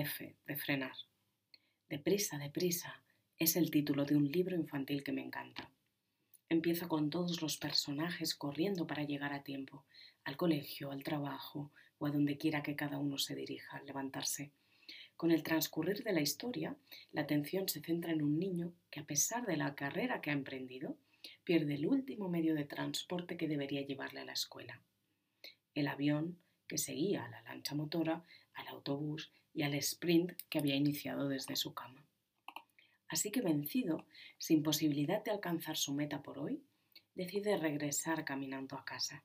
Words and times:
F 0.00 0.34
de 0.46 0.56
frenar. 0.56 0.96
Deprisa, 1.90 2.38
deprisa 2.38 3.02
es 3.38 3.54
el 3.56 3.70
título 3.70 4.06
de 4.06 4.16
un 4.16 4.32
libro 4.32 4.56
infantil 4.56 5.04
que 5.04 5.12
me 5.12 5.22
encanta. 5.22 5.70
Empieza 6.48 6.88
con 6.88 7.10
todos 7.10 7.42
los 7.42 7.58
personajes 7.58 8.34
corriendo 8.34 8.86
para 8.86 9.04
llegar 9.04 9.34
a 9.34 9.42
tiempo, 9.42 9.84
al 10.24 10.38
colegio, 10.38 10.90
al 10.90 11.02
trabajo 11.02 11.70
o 11.98 12.06
a 12.06 12.10
donde 12.10 12.38
quiera 12.38 12.62
que 12.62 12.76
cada 12.76 12.98
uno 12.98 13.18
se 13.18 13.34
dirija 13.34 13.76
al 13.76 13.84
levantarse. 13.84 14.52
Con 15.18 15.32
el 15.32 15.42
transcurrir 15.42 16.02
de 16.02 16.14
la 16.14 16.22
historia, 16.22 16.74
la 17.12 17.20
atención 17.20 17.68
se 17.68 17.82
centra 17.82 18.12
en 18.12 18.22
un 18.22 18.38
niño 18.38 18.72
que 18.90 19.00
a 19.00 19.04
pesar 19.04 19.44
de 19.44 19.58
la 19.58 19.74
carrera 19.74 20.22
que 20.22 20.30
ha 20.30 20.32
emprendido, 20.32 20.96
pierde 21.44 21.74
el 21.74 21.86
último 21.86 22.30
medio 22.30 22.54
de 22.54 22.64
transporte 22.64 23.36
que 23.36 23.48
debería 23.48 23.82
llevarle 23.82 24.20
a 24.20 24.24
la 24.24 24.32
escuela. 24.32 24.80
El 25.74 25.88
avión 25.88 26.38
que 26.66 26.78
seguía 26.78 27.26
a 27.26 27.28
la 27.28 27.42
lancha 27.42 27.74
motora, 27.74 28.24
al 28.54 28.68
autobús 28.68 29.30
y 29.52 29.62
al 29.62 29.74
sprint 29.74 30.32
que 30.48 30.58
había 30.58 30.76
iniciado 30.76 31.28
desde 31.28 31.56
su 31.56 31.74
cama. 31.74 32.04
Así 33.08 33.30
que 33.32 33.42
vencido, 33.42 34.06
sin 34.38 34.62
posibilidad 34.62 35.22
de 35.24 35.32
alcanzar 35.32 35.76
su 35.76 35.92
meta 35.92 36.22
por 36.22 36.38
hoy, 36.38 36.62
decide 37.14 37.56
regresar 37.56 38.24
caminando 38.24 38.76
a 38.76 38.84
casa. 38.84 39.24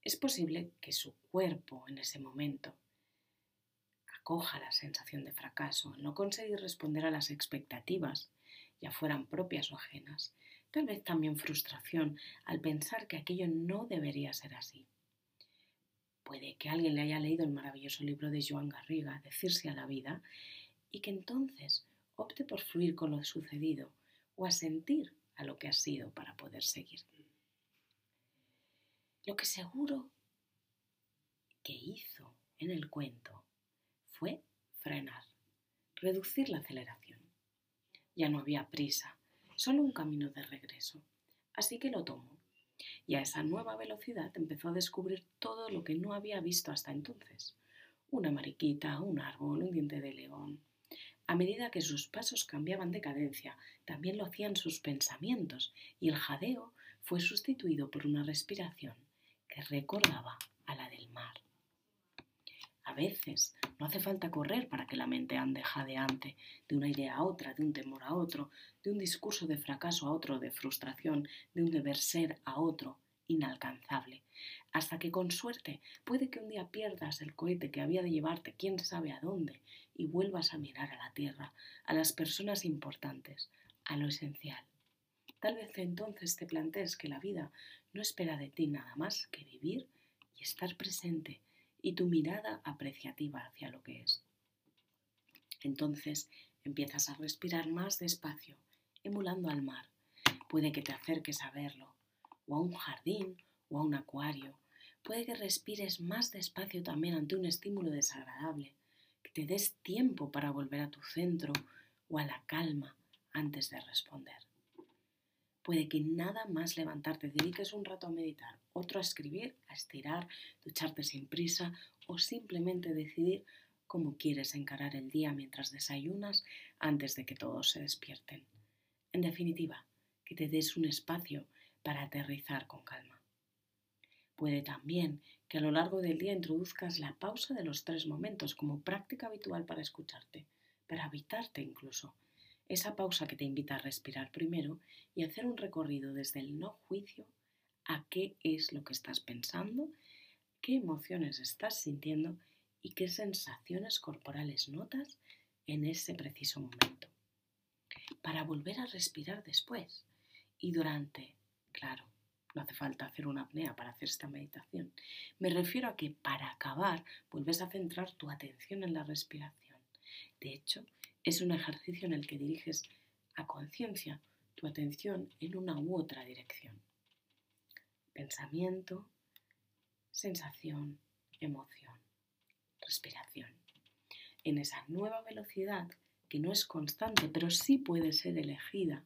Es 0.00 0.16
posible 0.16 0.70
que 0.80 0.92
su 0.92 1.14
cuerpo 1.30 1.84
en 1.88 1.98
ese 1.98 2.18
momento 2.18 2.74
acoja 4.18 4.60
la 4.60 4.70
sensación 4.70 5.24
de 5.24 5.32
fracaso, 5.32 5.94
no 5.96 6.14
conseguir 6.14 6.60
responder 6.60 7.04
a 7.04 7.10
las 7.10 7.30
expectativas, 7.30 8.30
ya 8.80 8.92
fueran 8.92 9.26
propias 9.26 9.72
o 9.72 9.76
ajenas, 9.76 10.34
tal 10.70 10.86
vez 10.86 11.02
también 11.02 11.36
frustración 11.36 12.18
al 12.44 12.60
pensar 12.60 13.06
que 13.06 13.16
aquello 13.16 13.48
no 13.48 13.86
debería 13.86 14.32
ser 14.32 14.54
así. 14.54 14.86
Puede 16.32 16.56
que 16.56 16.70
alguien 16.70 16.94
le 16.94 17.02
haya 17.02 17.20
leído 17.20 17.44
el 17.44 17.50
maravilloso 17.50 18.04
libro 18.04 18.30
de 18.30 18.42
Joan 18.42 18.70
Garriga, 18.70 19.20
Decirse 19.22 19.68
a 19.68 19.74
la 19.74 19.84
vida, 19.84 20.22
y 20.90 21.00
que 21.00 21.10
entonces 21.10 21.86
opte 22.14 22.46
por 22.46 22.58
fluir 22.62 22.94
con 22.94 23.10
lo 23.10 23.22
sucedido 23.22 23.92
o 24.36 24.46
a 24.46 24.50
sentir 24.50 25.14
a 25.34 25.44
lo 25.44 25.58
que 25.58 25.68
ha 25.68 25.74
sido 25.74 26.10
para 26.10 26.34
poder 26.34 26.62
seguir. 26.62 27.00
Lo 29.26 29.36
que 29.36 29.44
seguro 29.44 30.10
que 31.62 31.74
hizo 31.74 32.34
en 32.58 32.70
el 32.70 32.88
cuento 32.88 33.44
fue 34.06 34.42
frenar, 34.80 35.26
reducir 35.96 36.48
la 36.48 36.60
aceleración. 36.60 37.20
Ya 38.16 38.30
no 38.30 38.38
había 38.38 38.70
prisa, 38.70 39.18
solo 39.54 39.82
un 39.82 39.92
camino 39.92 40.30
de 40.30 40.42
regreso, 40.44 41.02
así 41.52 41.78
que 41.78 41.90
lo 41.90 42.02
tomó 42.04 42.41
y 43.06 43.14
a 43.14 43.22
esa 43.22 43.42
nueva 43.42 43.76
velocidad 43.76 44.30
empezó 44.34 44.68
a 44.68 44.72
descubrir 44.72 45.24
todo 45.38 45.68
lo 45.70 45.84
que 45.84 45.94
no 45.94 46.14
había 46.14 46.40
visto 46.40 46.70
hasta 46.70 46.92
entonces. 46.92 47.56
Una 48.10 48.30
mariquita, 48.30 49.00
un 49.00 49.20
árbol, 49.20 49.62
un 49.62 49.72
diente 49.72 50.00
de 50.00 50.12
león. 50.12 50.60
A 51.26 51.34
medida 51.34 51.70
que 51.70 51.80
sus 51.80 52.08
pasos 52.08 52.44
cambiaban 52.44 52.90
de 52.90 53.00
cadencia, 53.00 53.56
también 53.84 54.18
lo 54.18 54.26
hacían 54.26 54.56
sus 54.56 54.80
pensamientos, 54.80 55.72
y 55.98 56.08
el 56.08 56.16
jadeo 56.16 56.74
fue 57.00 57.20
sustituido 57.20 57.90
por 57.90 58.06
una 58.06 58.22
respiración 58.22 58.96
que 59.48 59.62
recordaba 59.62 60.38
a 60.66 60.74
la 60.74 60.88
del 60.90 61.08
mar. 61.10 61.42
A 62.84 62.94
veces 62.94 63.54
no 63.82 63.88
hace 63.88 63.98
falta 63.98 64.30
correr 64.30 64.68
para 64.68 64.86
que 64.86 64.94
la 64.94 65.08
mente 65.08 65.36
ande 65.36 65.60
jadeante 65.60 66.36
de 66.68 66.76
una 66.76 66.88
idea 66.88 67.16
a 67.16 67.24
otra, 67.24 67.52
de 67.52 67.64
un 67.64 67.72
temor 67.72 68.04
a 68.04 68.14
otro, 68.14 68.48
de 68.84 68.92
un 68.92 68.98
discurso 68.98 69.48
de 69.48 69.58
fracaso 69.58 70.06
a 70.06 70.12
otro, 70.12 70.38
de 70.38 70.52
frustración, 70.52 71.26
de 71.52 71.64
un 71.64 71.70
deber 71.72 71.96
ser 71.96 72.38
a 72.44 72.60
otro, 72.60 73.00
inalcanzable. 73.26 74.22
Hasta 74.70 75.00
que 75.00 75.10
con 75.10 75.32
suerte 75.32 75.80
puede 76.04 76.30
que 76.30 76.38
un 76.38 76.46
día 76.46 76.68
pierdas 76.68 77.22
el 77.22 77.34
cohete 77.34 77.72
que 77.72 77.80
había 77.80 78.04
de 78.04 78.12
llevarte 78.12 78.54
quién 78.56 78.78
sabe 78.78 79.10
a 79.10 79.18
dónde 79.18 79.60
y 79.96 80.06
vuelvas 80.06 80.54
a 80.54 80.58
mirar 80.58 80.92
a 80.92 81.04
la 81.04 81.12
tierra, 81.12 81.52
a 81.84 81.92
las 81.92 82.12
personas 82.12 82.64
importantes, 82.64 83.50
a 83.84 83.96
lo 83.96 84.06
esencial. 84.06 84.64
Tal 85.40 85.56
vez 85.56 85.76
entonces 85.76 86.36
te 86.36 86.46
plantees 86.46 86.96
que 86.96 87.08
la 87.08 87.18
vida 87.18 87.50
no 87.92 88.00
espera 88.00 88.36
de 88.36 88.48
ti 88.48 88.68
nada 88.68 88.94
más 88.94 89.26
que 89.32 89.42
vivir 89.42 89.88
y 90.38 90.44
estar 90.44 90.76
presente 90.76 91.40
y 91.82 91.92
tu 91.94 92.06
mirada 92.06 92.62
apreciativa 92.64 93.40
hacia 93.40 93.70
lo 93.70 93.82
que 93.82 94.02
es. 94.02 94.24
Entonces 95.60 96.30
empiezas 96.64 97.08
a 97.08 97.14
respirar 97.14 97.68
más 97.68 97.98
despacio, 97.98 98.56
emulando 99.02 99.50
al 99.50 99.62
mar. 99.62 99.90
Puede 100.48 100.72
que 100.72 100.82
te 100.82 100.92
acerques 100.92 101.42
a 101.42 101.50
verlo, 101.50 101.94
o 102.46 102.56
a 102.56 102.60
un 102.60 102.72
jardín, 102.72 103.36
o 103.68 103.78
a 103.78 103.82
un 103.82 103.94
acuario. 103.94 104.58
Puede 105.02 105.26
que 105.26 105.34
respires 105.34 106.00
más 106.00 106.30
despacio 106.30 106.82
también 106.82 107.14
ante 107.14 107.36
un 107.36 107.44
estímulo 107.44 107.90
desagradable, 107.90 108.74
que 109.22 109.30
te 109.30 109.44
des 109.44 109.74
tiempo 109.82 110.30
para 110.30 110.52
volver 110.52 110.80
a 110.80 110.90
tu 110.90 111.02
centro 111.02 111.52
o 112.08 112.18
a 112.18 112.24
la 112.24 112.42
calma 112.46 112.96
antes 113.32 113.70
de 113.70 113.80
responder. 113.80 114.36
Puede 115.62 115.88
que 115.88 116.00
nada 116.00 116.44
más 116.46 116.76
levantarte 116.76 117.28
dediques 117.28 117.72
un 117.72 117.84
rato 117.84 118.06
a 118.06 118.10
meditar, 118.10 118.61
otro 118.72 118.98
a 118.98 119.02
escribir, 119.02 119.56
a 119.68 119.74
estirar, 119.74 120.28
ducharte 120.64 121.02
sin 121.02 121.26
prisa 121.26 121.72
o 122.06 122.18
simplemente 122.18 122.94
decidir 122.94 123.44
cómo 123.86 124.16
quieres 124.16 124.54
encarar 124.54 124.96
el 124.96 125.10
día 125.10 125.32
mientras 125.32 125.70
desayunas 125.70 126.44
antes 126.78 127.14
de 127.14 127.26
que 127.26 127.34
todos 127.34 127.70
se 127.70 127.80
despierten. 127.80 128.46
En 129.12 129.20
definitiva, 129.20 129.86
que 130.24 130.34
te 130.34 130.48
des 130.48 130.76
un 130.76 130.86
espacio 130.86 131.46
para 131.82 132.02
aterrizar 132.02 132.66
con 132.66 132.82
calma. 132.84 133.20
Puede 134.36 134.62
también 134.62 135.22
que 135.48 135.58
a 135.58 135.60
lo 135.60 135.70
largo 135.70 136.00
del 136.00 136.18
día 136.18 136.32
introduzcas 136.32 136.98
la 136.98 137.14
pausa 137.18 137.54
de 137.54 137.64
los 137.64 137.84
tres 137.84 138.06
momentos 138.06 138.54
como 138.54 138.80
práctica 138.80 139.26
habitual 139.26 139.64
para 139.66 139.82
escucharte, 139.82 140.46
para 140.86 141.04
habitarte 141.04 141.60
incluso, 141.60 142.14
esa 142.68 142.96
pausa 142.96 143.26
que 143.26 143.36
te 143.36 143.44
invita 143.44 143.74
a 143.74 143.78
respirar 143.78 144.32
primero 144.32 144.80
y 145.14 145.24
hacer 145.24 145.44
un 145.44 145.58
recorrido 145.58 146.14
desde 146.14 146.40
el 146.40 146.58
no 146.58 146.78
juicio 146.86 147.26
a 147.86 148.04
qué 148.08 148.36
es 148.42 148.72
lo 148.72 148.84
que 148.84 148.92
estás 148.92 149.20
pensando, 149.20 149.88
qué 150.60 150.76
emociones 150.76 151.40
estás 151.40 151.82
sintiendo 151.82 152.36
y 152.82 152.90
qué 152.90 153.08
sensaciones 153.08 154.00
corporales 154.00 154.68
notas 154.68 155.18
en 155.66 155.84
ese 155.84 156.14
preciso 156.14 156.60
momento. 156.60 157.08
Para 158.20 158.44
volver 158.44 158.80
a 158.80 158.86
respirar 158.86 159.42
después 159.44 160.04
y 160.58 160.72
durante, 160.72 161.34
claro, 161.72 162.04
no 162.54 162.62
hace 162.62 162.74
falta 162.74 163.06
hacer 163.06 163.26
una 163.26 163.42
apnea 163.42 163.74
para 163.74 163.90
hacer 163.90 164.08
esta 164.08 164.28
meditación. 164.28 164.92
Me 165.38 165.50
refiero 165.50 165.88
a 165.88 165.96
que 165.96 166.10
para 166.10 166.50
acabar 166.50 167.04
vuelves 167.30 167.62
a 167.62 167.70
centrar 167.70 168.12
tu 168.12 168.30
atención 168.30 168.84
en 168.84 168.94
la 168.94 169.04
respiración. 169.04 169.78
De 170.40 170.52
hecho, 170.52 170.84
es 171.24 171.40
un 171.40 171.52
ejercicio 171.52 172.06
en 172.06 172.14
el 172.14 172.26
que 172.26 172.38
diriges 172.38 172.82
a 173.36 173.46
conciencia 173.46 174.20
tu 174.54 174.66
atención 174.66 175.30
en 175.40 175.56
una 175.56 175.78
u 175.78 175.96
otra 175.96 176.24
dirección. 176.24 176.80
Pensamiento, 178.12 179.08
sensación, 180.10 181.00
emoción, 181.40 181.98
respiración. 182.80 183.50
En 184.44 184.58
esa 184.58 184.84
nueva 184.88 185.22
velocidad, 185.22 185.88
que 186.28 186.38
no 186.38 186.52
es 186.52 186.66
constante, 186.66 187.28
pero 187.28 187.50
sí 187.50 187.78
puede 187.78 188.12
ser 188.12 188.36
elegida, 188.36 189.04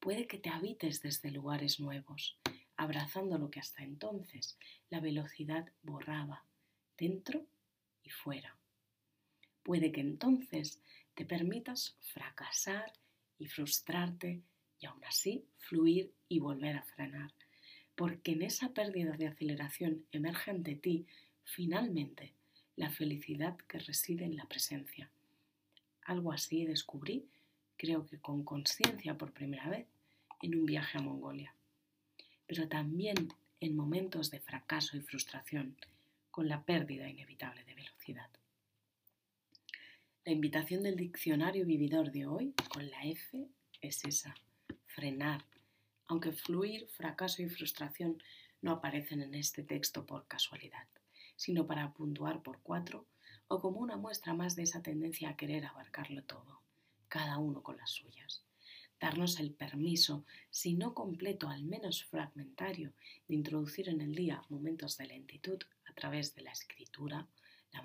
puede 0.00 0.26
que 0.26 0.38
te 0.38 0.48
habites 0.48 1.02
desde 1.02 1.30
lugares 1.30 1.80
nuevos, 1.80 2.38
abrazando 2.76 3.36
lo 3.36 3.50
que 3.50 3.60
hasta 3.60 3.82
entonces 3.82 4.56
la 4.88 5.00
velocidad 5.00 5.72
borraba, 5.82 6.44
dentro 6.96 7.46
y 8.02 8.10
fuera. 8.10 8.56
Puede 9.62 9.92
que 9.92 10.00
entonces 10.00 10.80
te 11.14 11.26
permitas 11.26 11.96
fracasar 12.00 12.90
y 13.38 13.48
frustrarte 13.48 14.42
y 14.78 14.86
aún 14.86 15.04
así 15.04 15.46
fluir 15.58 16.14
y 16.28 16.38
volver 16.38 16.76
a 16.76 16.82
frenar. 16.82 17.32
Porque 17.98 18.30
en 18.30 18.42
esa 18.42 18.68
pérdida 18.68 19.16
de 19.16 19.26
aceleración 19.26 20.06
emerge 20.12 20.52
ante 20.52 20.76
ti 20.76 21.04
finalmente 21.42 22.32
la 22.76 22.90
felicidad 22.90 23.56
que 23.66 23.80
reside 23.80 24.24
en 24.24 24.36
la 24.36 24.46
presencia. 24.46 25.10
Algo 26.02 26.30
así 26.30 26.64
descubrí, 26.64 27.26
creo 27.76 28.06
que 28.06 28.20
con 28.20 28.44
conciencia 28.44 29.18
por 29.18 29.32
primera 29.32 29.68
vez, 29.68 29.88
en 30.42 30.54
un 30.54 30.64
viaje 30.64 30.96
a 30.96 31.02
Mongolia. 31.02 31.52
Pero 32.46 32.68
también 32.68 33.16
en 33.58 33.74
momentos 33.74 34.30
de 34.30 34.38
fracaso 34.38 34.96
y 34.96 35.00
frustración, 35.00 35.76
con 36.30 36.48
la 36.48 36.62
pérdida 36.62 37.08
inevitable 37.08 37.64
de 37.64 37.74
velocidad. 37.74 38.30
La 40.24 40.30
invitación 40.30 40.84
del 40.84 40.94
diccionario 40.94 41.66
vividor 41.66 42.12
de 42.12 42.26
hoy, 42.26 42.54
con 42.72 42.88
la 42.88 43.02
F, 43.02 43.48
es 43.80 44.04
esa, 44.04 44.36
frenar, 44.86 45.44
aunque 46.08 46.32
fluir, 46.32 46.88
fracaso 46.88 47.42
y 47.42 47.48
frustración 47.48 48.20
no 48.60 48.72
aparecen 48.72 49.22
en 49.22 49.34
este 49.34 49.62
texto 49.62 50.04
por 50.06 50.26
casualidad, 50.26 50.88
sino 51.36 51.66
para 51.66 51.92
puntuar 51.92 52.42
por 52.42 52.60
cuatro 52.62 53.06
o 53.46 53.60
como 53.60 53.80
una 53.80 53.96
muestra 53.96 54.34
más 54.34 54.56
de 54.56 54.62
esa 54.64 54.82
tendencia 54.82 55.30
a 55.30 55.36
querer 55.36 55.66
abarcarlo 55.66 56.24
todo, 56.24 56.62
cada 57.08 57.38
uno 57.38 57.62
con 57.62 57.76
las 57.76 57.90
suyas. 57.90 58.42
Darnos 59.00 59.38
el 59.38 59.52
permiso, 59.52 60.24
si 60.50 60.74
no 60.74 60.92
completo, 60.92 61.48
al 61.48 61.62
menos 61.62 62.04
fragmentario, 62.04 62.92
de 63.28 63.36
introducir 63.36 63.88
en 63.88 64.00
el 64.00 64.14
día 64.14 64.42
momentos 64.48 64.96
de 64.96 65.06
lentitud 65.06 65.58
a 65.88 65.92
través 65.92 66.34
de 66.34 66.42
la 66.42 66.50
escritura, 66.50 67.28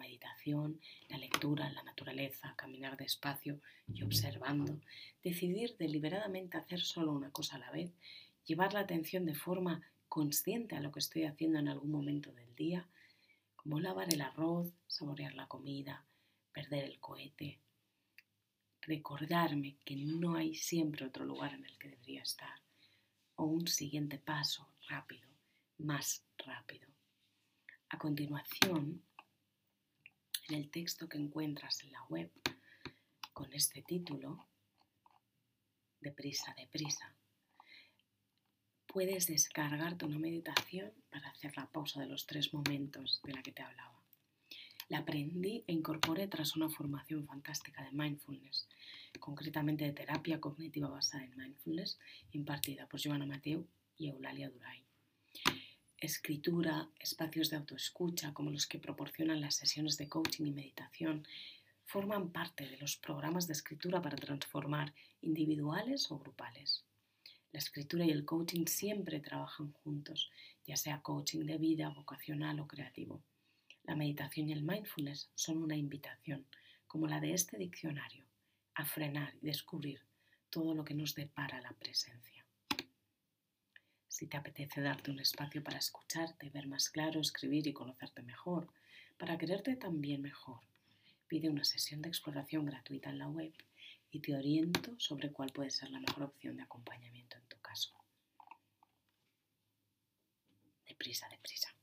meditación, 0.04 0.80
la 1.10 1.18
lectura, 1.18 1.72
la 1.72 1.84
naturaleza, 1.84 2.54
caminar 2.58 2.98
despacio 2.98 3.60
y 3.88 4.04
observando, 4.04 4.80
decidir 5.24 5.78
deliberadamente 5.78 6.58
hacer 6.58 6.82
solo 6.82 7.14
una 7.14 7.32
cosa 7.32 7.56
a 7.56 7.60
la 7.60 7.72
vez, 7.72 7.92
llevar 8.46 8.74
la 8.74 8.82
atención 8.82 9.26
de 9.26 9.36
forma 9.36 9.82
consciente 10.10 10.76
a 10.76 10.82
lo 10.82 10.92
que 10.92 11.00
estoy 11.00 11.24
haciendo 11.24 11.60
en 11.60 11.70
algún 11.70 11.92
momento 11.92 12.32
del 12.34 12.54
día, 12.56 12.88
como 13.56 13.80
lavar 13.80 14.14
el 14.14 14.22
arroz, 14.22 14.74
saborear 14.88 15.34
la 15.36 15.48
comida, 15.48 16.06
perder 16.52 16.84
el 16.84 17.00
cohete, 17.00 17.60
recordarme 18.82 19.78
que 19.86 19.96
no 19.96 20.36
hay 20.36 20.54
siempre 20.56 21.06
otro 21.06 21.24
lugar 21.26 21.54
en 21.54 21.66
el 21.66 21.78
que 21.78 21.90
debería 21.90 22.24
estar, 22.24 22.58
o 23.36 23.46
un 23.46 23.68
siguiente 23.68 24.20
paso 24.20 24.68
rápido, 24.90 25.30
más 25.78 26.26
rápido. 26.38 26.88
A 27.90 27.98
continuación, 27.98 29.02
en 30.50 30.56
el 30.56 30.70
texto 30.70 31.08
que 31.08 31.18
encuentras 31.18 31.84
en 31.84 31.92
la 31.92 32.04
web 32.10 32.32
con 33.34 33.52
este 33.54 33.82
título, 33.82 34.48
Deprisa, 36.00 36.54
deprisa, 36.58 37.16
puedes 38.88 39.28
descargarte 39.28 40.06
una 40.06 40.20
meditación 40.20 40.92
para 41.10 41.30
hacer 41.30 41.56
la 41.56 41.72
pausa 41.72 42.02
de 42.02 42.08
los 42.08 42.28
tres 42.28 42.54
momentos 42.54 43.22
de 43.24 43.34
la 43.34 43.42
que 43.42 43.54
te 43.54 43.64
hablaba. 43.64 44.04
La 44.90 45.00
aprendí 45.00 45.64
e 45.66 45.72
incorporé 45.72 46.28
tras 46.28 46.58
una 46.58 46.70
formación 46.70 47.26
fantástica 47.26 47.84
de 47.84 47.92
mindfulness, 47.94 48.68
concretamente 49.20 49.86
de 49.86 49.94
terapia 49.94 50.42
cognitiva 50.42 50.90
basada 50.90 51.24
en 51.24 51.38
mindfulness, 51.38 51.98
impartida 52.34 52.86
por 52.88 53.02
Joana 53.02 53.26
Mateu 53.26 53.66
y 53.98 54.10
Eulalia 54.10 54.50
Duray. 54.50 54.84
Escritura, 56.04 56.90
espacios 57.00 57.50
de 57.50 57.56
autoescucha 57.56 58.34
como 58.34 58.52
los 58.52 58.68
que 58.68 58.78
proporcionan 58.78 59.40
las 59.40 59.56
sesiones 59.56 59.98
de 59.98 60.10
coaching 60.10 60.48
y 60.48 60.52
meditación, 60.52 61.26
forman 61.86 62.30
parte 62.30 62.68
de 62.68 62.76
los 62.76 62.98
programas 62.98 63.48
de 63.48 63.54
escritura 63.54 64.02
para 64.02 64.18
transformar 64.18 64.94
individuales 65.22 66.12
o 66.12 66.20
grupales. 66.20 66.84
La 67.54 67.60
escritura 67.60 68.04
y 68.04 68.12
el 68.12 68.26
coaching 68.26 68.66
siempre 68.66 69.22
trabajan 69.22 69.72
juntos, 69.72 70.30
ya 70.66 70.76
sea 70.76 71.02
coaching 71.02 71.46
de 71.46 71.58
vida, 71.58 71.88
vocacional 71.88 72.60
o 72.60 72.68
creativo. 72.68 73.24
La 73.84 73.96
meditación 73.96 74.50
y 74.50 74.52
el 74.52 74.64
mindfulness 74.64 75.32
son 75.36 75.64
una 75.64 75.78
invitación, 75.78 76.46
como 76.86 77.08
la 77.08 77.22
de 77.22 77.34
este 77.34 77.58
diccionario, 77.58 78.26
a 78.74 78.84
frenar 78.84 79.36
y 79.42 79.46
descubrir 79.46 80.02
todo 80.50 80.76
lo 80.76 80.84
que 80.84 80.96
nos 80.96 81.16
depara 81.16 81.62
la 81.62 81.72
presencia. 81.72 82.43
Si 84.14 84.28
te 84.28 84.38
apetece 84.38 84.80
darte 84.80 85.10
un 85.10 85.20
espacio 85.20 85.64
para 85.64 85.80
escucharte, 85.80 86.52
ver 86.52 86.68
más 86.68 86.92
claro, 86.92 87.20
escribir 87.20 87.66
y 87.66 87.74
conocerte 87.74 88.22
mejor, 88.22 88.68
para 89.18 89.40
quererte 89.40 89.76
también 89.76 90.22
mejor, 90.22 90.60
pide 91.28 91.50
una 91.50 91.64
sesión 91.64 92.04
de 92.04 92.10
exploración 92.10 92.64
gratuita 92.64 93.10
en 93.10 93.18
la 93.18 93.28
web 93.28 93.52
y 94.12 94.20
te 94.20 94.36
oriento 94.36 94.94
sobre 95.00 95.32
cuál 95.32 95.50
puede 95.50 95.72
ser 95.72 95.90
la 95.90 96.00
mejor 96.00 96.26
opción 96.26 96.58
de 96.58 96.62
acompañamiento 96.62 97.38
en 97.38 97.46
tu 97.48 97.58
caso. 97.60 97.92
Deprisa, 100.86 101.28
deprisa. 101.30 101.74